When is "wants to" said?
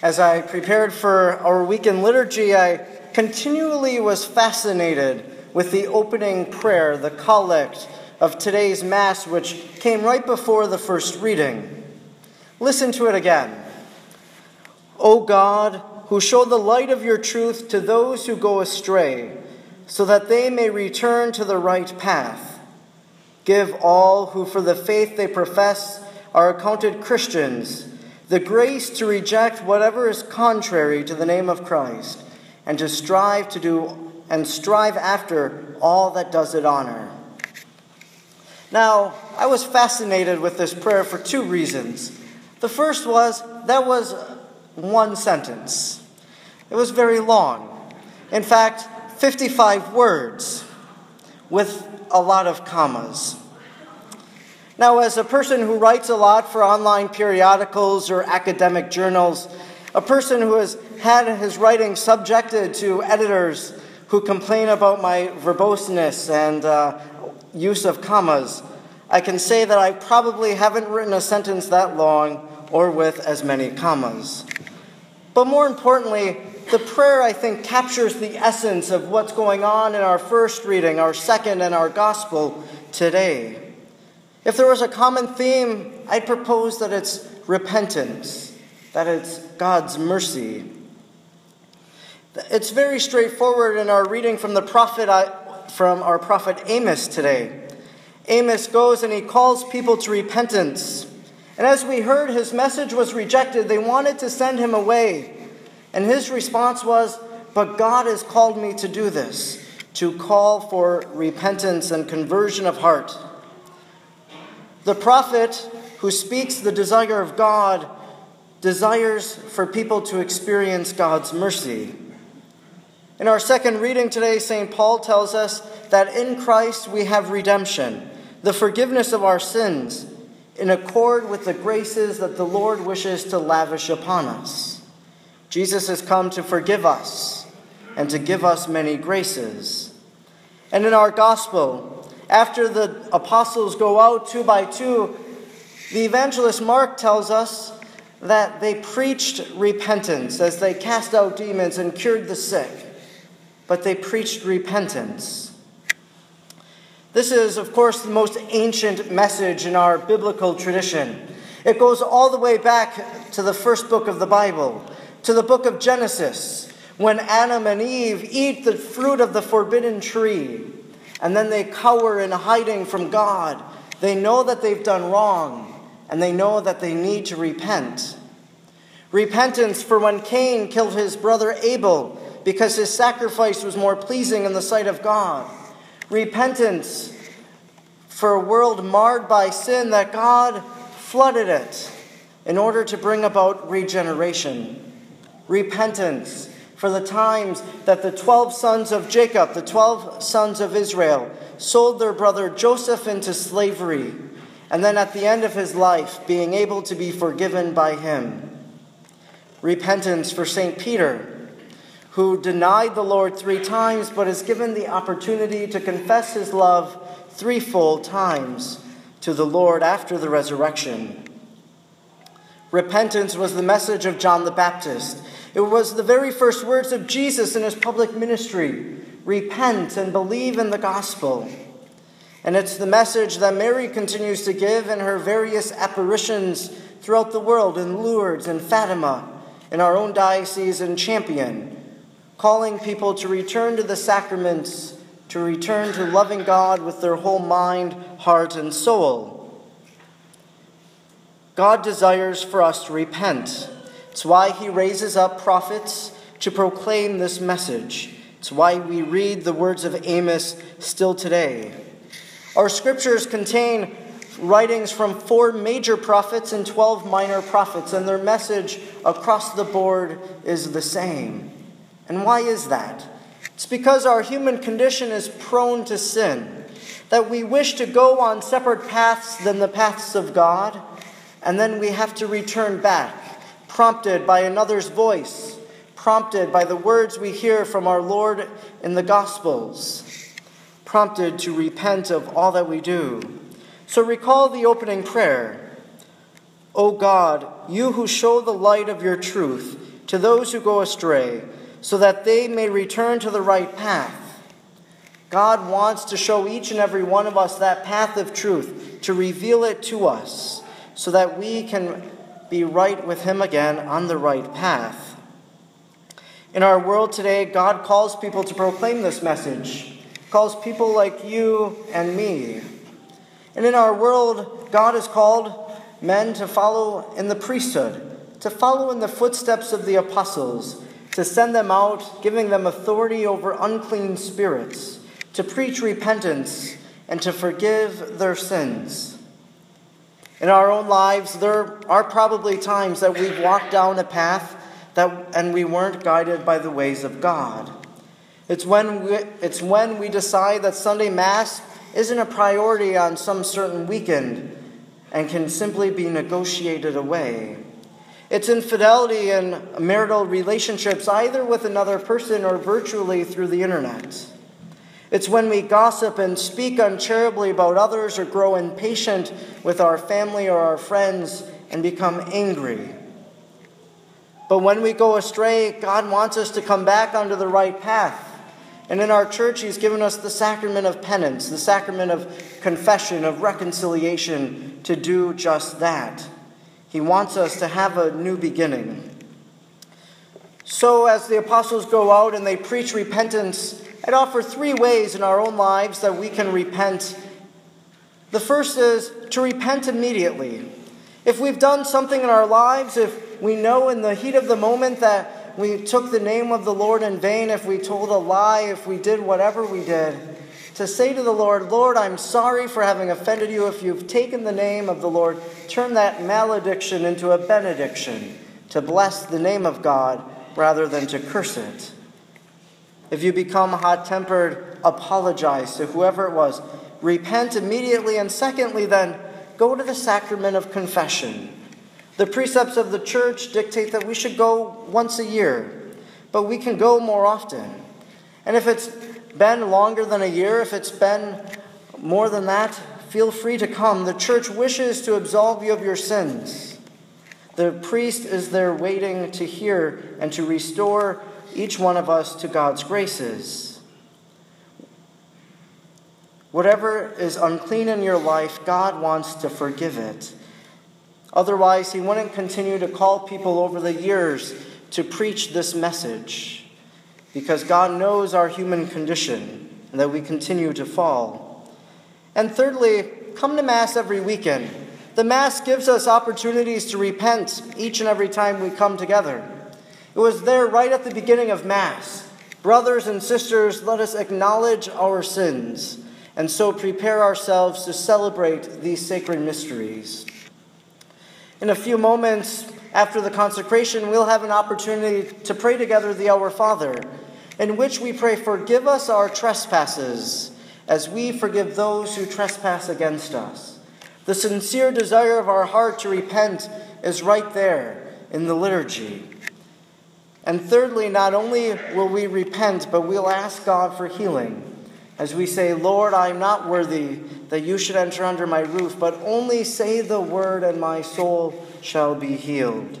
305.70-306.16, 459.02-459.50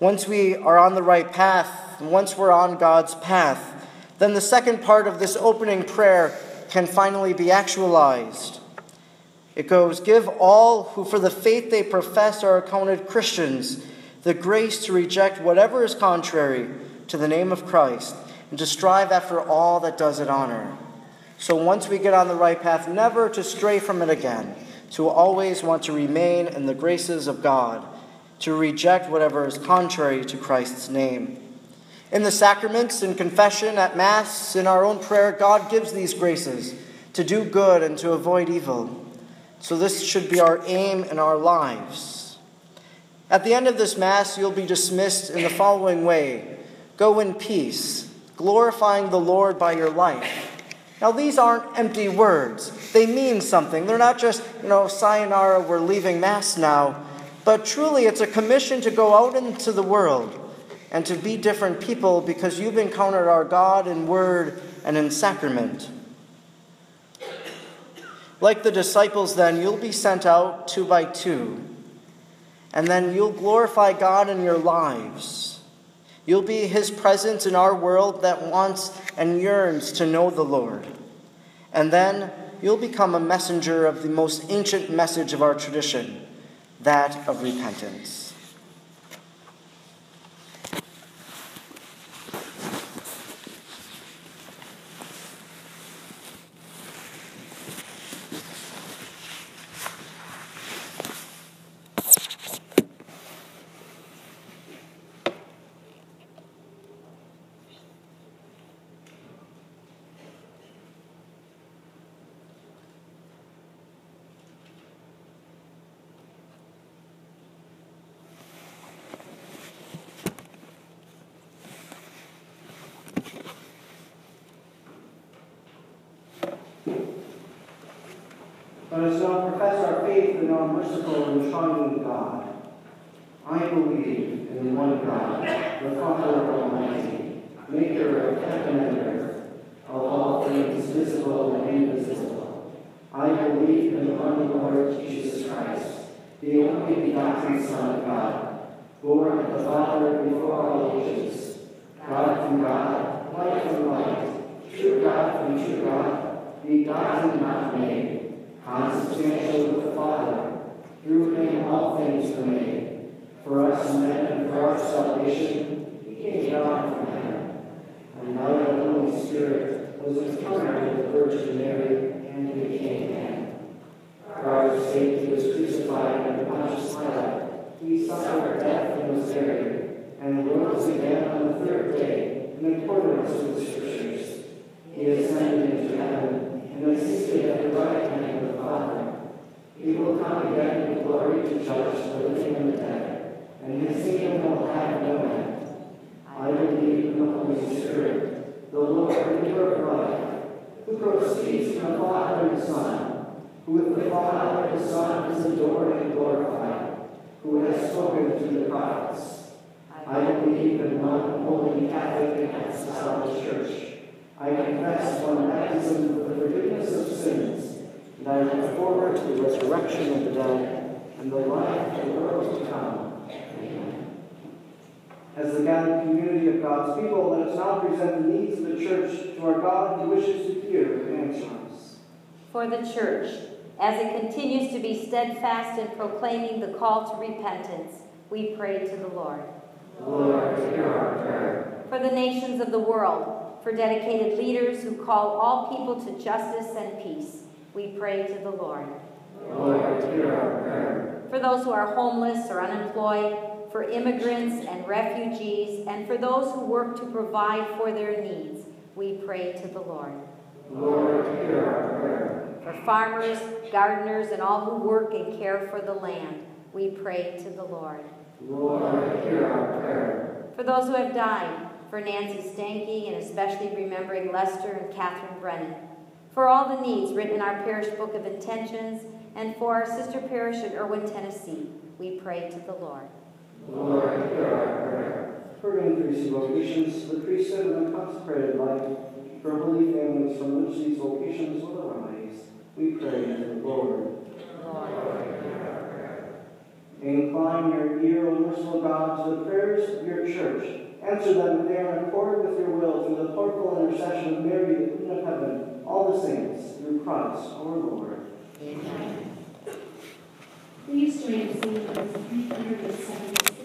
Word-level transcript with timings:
Once 0.00 0.26
we 0.26 0.56
are 0.56 0.78
on 0.78 0.96
the 0.96 1.02
right 1.02 1.32
path, 1.32 2.00
once 2.00 2.36
we're 2.36 2.50
on 2.50 2.76
God's 2.76 3.14
path, 3.16 3.88
then 4.18 4.34
the 4.34 4.40
second 4.40 4.82
part 4.82 5.06
of 5.06 5.20
this 5.20 5.36
opening 5.36 5.84
prayer 5.84 6.36
can 6.70 6.86
finally 6.86 7.32
be 7.32 7.52
actualized. 7.52 8.58
It 9.54 9.68
goes 9.68 10.00
Give 10.00 10.26
all 10.40 10.84
who 10.84 11.04
for 11.04 11.20
the 11.20 11.30
faith 11.30 11.70
they 11.70 11.84
profess 11.84 12.42
are 12.42 12.56
accounted 12.56 13.06
Christians 13.06 13.86
the 14.22 14.34
grace 14.34 14.84
to 14.86 14.92
reject 14.92 15.40
whatever 15.40 15.84
is 15.84 15.94
contrary 15.94 16.68
to 17.08 17.16
the 17.16 17.28
name 17.28 17.52
of 17.52 17.66
Christ 17.66 18.14
and 18.50 18.58
to 18.58 18.66
strive 18.66 19.10
after 19.10 19.40
all 19.40 19.80
that 19.80 19.98
does 19.98 20.20
it 20.20 20.28
honor. 20.28 20.76
So 21.38 21.56
once 21.56 21.88
we 21.88 21.98
get 21.98 22.14
on 22.14 22.28
the 22.28 22.36
right 22.36 22.60
path, 22.60 22.88
never 22.88 23.28
to 23.30 23.42
stray 23.42 23.80
from 23.80 24.00
it 24.00 24.08
again, 24.08 24.54
to 24.92 25.08
always 25.08 25.62
want 25.62 25.82
to 25.84 25.92
remain 25.92 26.46
in 26.46 26.66
the 26.66 26.74
graces 26.74 27.26
of 27.26 27.42
God, 27.42 27.84
to 28.40 28.54
reject 28.54 29.10
whatever 29.10 29.46
is 29.46 29.58
contrary 29.58 30.24
to 30.24 30.36
Christ's 30.36 30.88
name. 30.88 31.38
In 32.12 32.22
the 32.22 32.30
sacraments, 32.30 33.02
in 33.02 33.14
confession, 33.14 33.78
at 33.78 33.96
Mass, 33.96 34.54
in 34.54 34.66
our 34.66 34.84
own 34.84 35.00
prayer, 35.00 35.32
God 35.32 35.70
gives 35.70 35.92
these 35.92 36.14
graces 36.14 36.74
to 37.14 37.24
do 37.24 37.44
good 37.44 37.82
and 37.82 37.96
to 37.98 38.12
avoid 38.12 38.48
evil. 38.48 39.04
So 39.60 39.76
this 39.76 40.04
should 40.04 40.28
be 40.28 40.38
our 40.38 40.60
aim 40.66 41.04
in 41.04 41.18
our 41.18 41.36
lives. 41.36 42.21
At 43.32 43.44
the 43.44 43.54
end 43.54 43.66
of 43.66 43.78
this 43.78 43.96
Mass, 43.96 44.36
you'll 44.36 44.50
be 44.50 44.66
dismissed 44.66 45.30
in 45.30 45.42
the 45.42 45.48
following 45.50 46.04
way 46.04 46.58
Go 46.98 47.18
in 47.18 47.34
peace 47.34 48.12
glorifying 48.36 49.10
the 49.10 49.20
Lord 49.20 49.58
by 49.58 49.72
your 49.72 49.90
life. 49.90 50.50
Now, 51.00 51.12
these 51.12 51.38
aren't 51.38 51.78
empty 51.78 52.08
words. 52.08 52.92
They 52.92 53.06
mean 53.06 53.40
something. 53.40 53.86
They're 53.86 53.98
not 53.98 54.18
just, 54.18 54.42
you 54.62 54.68
know, 54.68 54.88
sayonara, 54.88 55.60
we're 55.60 55.80
leaving 55.80 56.20
Mass 56.20 56.56
now. 56.56 57.04
But 57.44 57.64
truly, 57.64 58.04
it's 58.04 58.20
a 58.20 58.26
commission 58.26 58.80
to 58.82 58.90
go 58.90 59.14
out 59.14 59.36
into 59.36 59.72
the 59.72 59.82
world 59.82 60.38
and 60.90 61.06
to 61.06 61.16
be 61.16 61.36
different 61.36 61.80
people 61.80 62.20
because 62.20 62.60
you've 62.60 62.78
encountered 62.78 63.28
our 63.28 63.44
God 63.44 63.86
in 63.86 64.06
word 64.06 64.60
and 64.84 64.96
in 64.96 65.10
sacrament. 65.10 65.88
Like 68.40 68.62
the 68.62 68.72
disciples, 68.72 69.36
then, 69.36 69.60
you'll 69.60 69.76
be 69.76 69.92
sent 69.92 70.26
out 70.26 70.68
two 70.68 70.84
by 70.84 71.04
two. 71.04 71.71
And 72.72 72.86
then 72.86 73.14
you'll 73.14 73.32
glorify 73.32 73.92
God 73.92 74.28
in 74.28 74.42
your 74.42 74.58
lives. 74.58 75.60
You'll 76.24 76.42
be 76.42 76.66
His 76.66 76.90
presence 76.90 77.46
in 77.46 77.54
our 77.54 77.74
world 77.74 78.22
that 78.22 78.46
wants 78.46 78.98
and 79.16 79.40
yearns 79.40 79.92
to 79.92 80.06
know 80.06 80.30
the 80.30 80.44
Lord. 80.44 80.86
And 81.72 81.92
then 81.92 82.30
you'll 82.62 82.76
become 82.76 83.14
a 83.14 83.20
messenger 83.20 83.86
of 83.86 84.02
the 84.02 84.08
most 84.08 84.50
ancient 84.50 84.90
message 84.90 85.32
of 85.32 85.42
our 85.42 85.54
tradition, 85.54 86.26
that 86.80 87.28
of 87.28 87.42
repentance. 87.42 88.21
Let 128.92 129.04
us 129.04 129.22
now 129.22 129.48
profess 129.48 129.86
our 129.86 130.06
faith 130.06 130.36
in 130.36 130.50
our 130.50 130.70
merciful 130.70 131.40
and 131.40 131.50
triune 131.50 132.02
God. 132.02 132.46
I 133.46 133.58
believe 133.70 134.50
in 134.50 134.76
one 134.76 135.02
God, 135.06 135.40
the 135.82 135.96
Father 135.96 136.52
Almighty, 136.52 137.40
maker 137.70 138.28
of 138.28 138.42
heaven 138.44 138.78
and 138.80 138.98
earth, 138.98 139.44
of 139.88 139.94
all 139.94 140.46
things 140.46 140.84
visible 140.90 141.54
and 141.54 141.70
invisible. 141.70 142.70
I 143.14 143.28
believe 143.28 143.94
in 143.94 144.18
one 144.18 144.50
Lord 144.50 145.00
Jesus 145.00 145.48
Christ, 145.48 145.88
the 146.42 146.58
only 146.68 147.06
begotten 147.06 147.66
Son 147.66 147.98
of 147.98 148.04
God, 148.04 148.60
born 149.02 149.38
of 149.38 149.52
the 149.54 149.64
Father 149.64 150.22
before 150.22 150.52
all 150.52 151.00
ages, 151.00 151.60
God 152.06 152.46
from 152.46 152.60
God, 152.60 153.32
light 153.32 153.70
from 153.70 153.88
light, 153.90 154.70
true 154.78 155.00
God 155.00 155.46
from 155.46 155.64
true 155.64 155.82
God, 155.82 156.62
begotten 156.62 157.40
not 157.40 157.80
made 157.80 158.11
consubstantial 158.64 159.72
with 159.72 159.84
the 159.86 159.92
Father, 159.92 160.60
through 161.02 161.34
whom 161.34 161.64
all 161.64 161.96
things 161.98 162.36
were 162.36 162.46
made. 162.46 163.12
For 163.44 163.72
us 163.72 163.94
men 163.94 164.26
and 164.26 164.50
for 164.50 164.60
our 164.60 164.78
salvation, 164.78 166.00
he 166.06 166.14
came 166.14 166.50
down 166.50 166.94
from 166.94 167.06
heaven. 167.06 167.58
And 168.20 168.38
the 168.38 168.42
Holy 168.42 169.26
Spirit 169.26 170.00
was 170.00 170.16
incarnate 170.18 170.96
with 170.96 171.06
the 171.06 171.12
Virgin 171.12 171.58
Mary 171.58 172.12
and 172.28 172.54
became 172.54 173.10
man. 173.10 173.58
For 174.26 174.48
our 174.48 174.80
sake 174.92 175.20
he 175.20 175.26
was 175.26 175.42
crucified 175.42 176.28
under 176.28 176.44
Pontius 176.44 176.94
Pilate. 176.94 177.50
He 177.80 178.06
suffered 178.06 178.60
death 178.60 179.00
and 179.00 179.16
was 179.16 179.32
buried, 179.32 179.90
and 180.20 180.46
rose 180.46 180.88
again 180.88 181.28
on 181.30 181.48
the 181.48 181.66
third 181.66 181.96
day 181.96 182.54
in 182.60 182.82
accordance 182.82 183.30
with 183.30 183.56
the 183.56 183.64
Scriptures. 183.64 184.44
He 184.94 185.10
ascended 185.10 185.70
into 185.70 185.96
heaven 185.96 186.70
and 186.72 186.96
is 186.96 187.26
seated 187.26 187.50
at 187.50 187.62
the 187.62 187.68
right 187.76 188.02
hand 188.04 188.22
Father. 188.62 189.12
He 189.78 189.92
come 190.24 190.52
again 190.52 190.92
in 190.92 191.02
glory 191.02 191.42
to 191.42 191.64
judge 191.64 191.96
the 191.96 192.28
living 192.28 192.56
and 192.56 192.72
the 192.72 192.76
dead, 192.76 193.48
and 193.62 193.88
his 193.88 194.04
kingdom 194.04 194.58
will 194.58 194.72
have 194.72 195.02
no 195.02 195.18
end. 195.18 195.68
I 196.26 196.50
believe 196.50 197.04
in 197.06 197.18
the 197.18 197.32
Holy 197.32 197.80
Spirit, 197.80 198.70
the 198.72 198.80
Lord 198.80 199.16
and 199.16 199.44
giver 199.44 199.74
of 199.74 199.98
life, 199.98 200.44
who 200.86 200.98
proceeds 200.98 201.78
from 201.78 201.92
the 201.92 201.98
Father 201.98 202.48
and 202.48 202.58
the 202.60 202.66
Son, 202.66 203.26
who 203.66 203.72
with 203.72 204.04
the 204.04 204.10
Father 204.10 204.68
and 204.68 204.80
the 204.80 204.88
Son 204.88 205.32
is 205.32 205.46
adored 205.46 206.02
and 206.02 206.12
glorified, 206.12 207.08
who 207.42 207.64
has 207.64 207.90
spoken 207.90 208.38
through 208.38 208.64
the 208.64 208.70
prophets. 208.70 209.50
I 210.06 210.20
believe 210.32 210.80
in 210.80 211.00
one 211.00 211.42
holy 211.44 211.88
Catholic 211.88 212.50
and 212.50 212.62
apostolic 212.62 213.42
church. 213.42 213.92
I 214.38 214.50
confess 214.50 215.22
one 215.22 215.48
baptism 215.48 216.08
for 216.08 216.28
the 216.28 216.34
forgiveness 216.34 216.92
of 216.92 217.16
sins 217.16 217.72
and 218.24 218.32
I 218.32 218.41
look 218.52 218.76
forward 218.76 219.16
to 219.16 219.22
the 219.22 219.42
resurrection 219.42 220.12
of 220.12 220.24
the 220.24 220.30
dead 220.32 221.00
and 221.18 221.32
the 221.32 221.36
life 221.36 221.98
of 221.98 222.06
the 222.06 222.12
world 222.12 222.58
to 222.58 222.70
come. 222.70 223.28
Amen. 223.30 224.16
As 225.36 225.54
the 225.54 225.62
gathered 225.62 226.02
community 226.02 226.48
of 226.48 226.62
God's 226.62 227.00
people, 227.00 227.30
let 227.30 227.48
us 227.48 227.56
now 227.56 227.78
present 227.78 228.22
the 228.22 228.28
needs 228.28 228.58
of 228.58 228.66
the 228.66 228.84
church 228.84 229.36
to 229.36 229.46
our 229.46 229.60
God 229.60 230.00
who 230.00 230.10
wishes 230.14 230.46
to 230.46 230.60
hear 230.60 231.08
and 231.08 231.34
answer 231.34 231.48
us. 231.66 231.96
For 232.50 232.66
the 232.66 232.82
church, 232.92 233.34
as 233.80 234.00
it 234.00 234.20
continues 234.20 234.72
to 234.72 234.80
be 234.80 235.06
steadfast 235.06 235.80
in 235.80 235.88
proclaiming 235.96 236.60
the 236.60 236.78
call 236.78 237.10
to 237.10 237.16
repentance, 237.16 238.02
we 238.30 238.54
pray 238.56 238.88
to 238.88 238.96
the 238.96 239.08
Lord. 239.08 239.42
Lord, 240.00 240.58
hear 240.74 240.86
our 240.86 241.14
prayer. 241.14 241.84
For 241.88 241.98
the 241.98 242.10
nations 242.10 242.60
of 242.60 242.70
the 242.70 242.78
world, 242.78 243.58
for 243.62 243.72
dedicated 243.72 244.38
leaders 244.38 244.82
who 244.82 245.04
call 245.04 245.38
all 245.38 245.68
people 245.76 246.04
to 246.04 246.22
justice 246.22 246.74
and 246.76 247.02
peace, 247.02 247.42
we 247.74 247.88
pray 247.88 248.26
to 248.26 248.34
the 248.34 248.50
Lord. 248.50 248.88
Lord, 249.48 250.04
hear 250.04 250.34
our 250.34 250.60
prayer. 250.60 251.22
For 251.30 251.38
those 251.38 251.64
who 251.64 251.70
are 251.70 251.94
homeless 251.94 252.50
or 252.50 252.60
unemployed, 252.60 253.36
for 253.70 253.84
immigrants 253.84 254.66
and 254.66 254.86
refugees, 254.86 255.86
and 255.88 256.06
for 256.06 256.18
those 256.18 256.52
who 256.52 256.66
work 256.66 257.00
to 257.00 257.06
provide 257.06 257.66
for 257.78 257.90
their 257.90 258.22
needs, 258.22 258.66
we 258.94 259.14
pray 259.14 259.52
to 259.54 259.68
the 259.68 259.80
Lord. 259.80 260.12
Lord, 260.70 261.24
hear 261.38 261.64
our 261.64 261.98
prayer. 261.98 262.48
For 262.62 262.74
farmers, 262.84 263.38
gardeners, 263.72 264.30
and 264.30 264.42
all 264.42 264.64
who 264.64 264.86
work 264.86 265.14
and 265.14 265.38
care 265.38 265.68
for 265.70 265.80
the 265.80 265.94
land, 265.94 266.46
we 266.72 266.90
pray 266.90 267.36
to 267.38 267.50
the 267.50 267.64
Lord. 267.64 268.04
Lord, 268.40 269.24
hear 269.24 269.46
our 269.50 269.80
prayer. 269.80 270.44
For 270.54 270.62
those 270.62 270.84
who 270.84 270.94
have 270.94 271.14
died, 271.14 271.70
for 271.88 272.00
Nancy 272.00 272.46
Stanky, 272.48 273.08
and 273.08 273.22
especially 273.22 273.74
remembering 273.74 274.32
Lester 274.32 274.72
and 274.72 274.94
Catherine 274.94 275.40
Brennan, 275.40 275.74
for 276.32 276.48
all 276.48 276.74
the 276.74 276.80
needs 276.80 277.12
written 277.12 277.36
in 277.36 277.42
our 277.42 277.62
parish 277.62 277.88
book 277.96 278.14
of 278.14 278.24
intentions, 278.24 279.02
and 279.34 279.54
for 279.56 279.74
our 279.74 279.86
sister 279.86 280.18
parish 280.20 280.56
in 280.56 280.72
Erwin, 280.72 281.06
Tennessee, 281.06 281.68
we 281.98 282.12
pray 282.20 282.48
to 282.50 282.58
the 282.60 282.72
Lord. 282.72 283.06
Lord, 283.68 284.32
hear 284.32 284.46
our 284.46 284.88
prayer. 284.88 285.44
For 285.60 285.78
increased 285.78 286.30
vocations, 286.30 287.08
the 287.08 287.20
priesthood 287.20 287.66
and 287.66 287.86
the 287.86 287.98
consecrated 287.98 288.56
life, 288.56 288.82
for 289.42 289.58
holy 289.58 289.92
families 289.92 290.38
from 290.38 290.64
which 290.64 290.78
these 290.78 290.98
vocations 290.98 291.62
will 291.62 291.90
arise, 291.90 292.40
we 292.76 292.92
pray 292.92 293.26
to 293.26 293.44
the 293.44 293.66
Lord. 293.66 294.16
Lord, 294.64 294.98
Incline 297.02 297.72
your 297.72 298.00
ear, 298.04 298.28
O 298.28 298.38
merciful 298.38 298.80
God, 298.80 299.24
to 299.24 299.30
the 299.36 299.44
prayers 299.44 299.98
of 299.98 300.06
your 300.06 300.26
church. 300.26 300.80
Answer 301.02 301.34
them 301.34 301.62
if 301.62 301.68
they 301.68 301.76
are 301.78 301.98
in 301.98 302.04
accord 302.04 302.48
with 302.48 302.60
your 302.60 302.70
will 302.70 303.04
through 303.04 303.16
the 303.16 303.32
powerful 303.32 303.88
intercession 303.88 304.36
of 304.36 304.44
Mary, 304.44 304.86
the 304.86 304.96
Queen 304.96 305.10
of 305.10 305.24
Heaven 305.24 305.71
all 305.86 306.12
the 306.12 306.26
saints, 306.26 306.78
through 306.78 307.02
Christ 307.04 307.50
our 307.52 307.64
Lord. 307.64 308.26
Amen. 308.60 309.38
Please 310.86 311.22
join 311.22 311.48
us 311.48 311.56
in 311.64 312.48
376. 312.48 313.61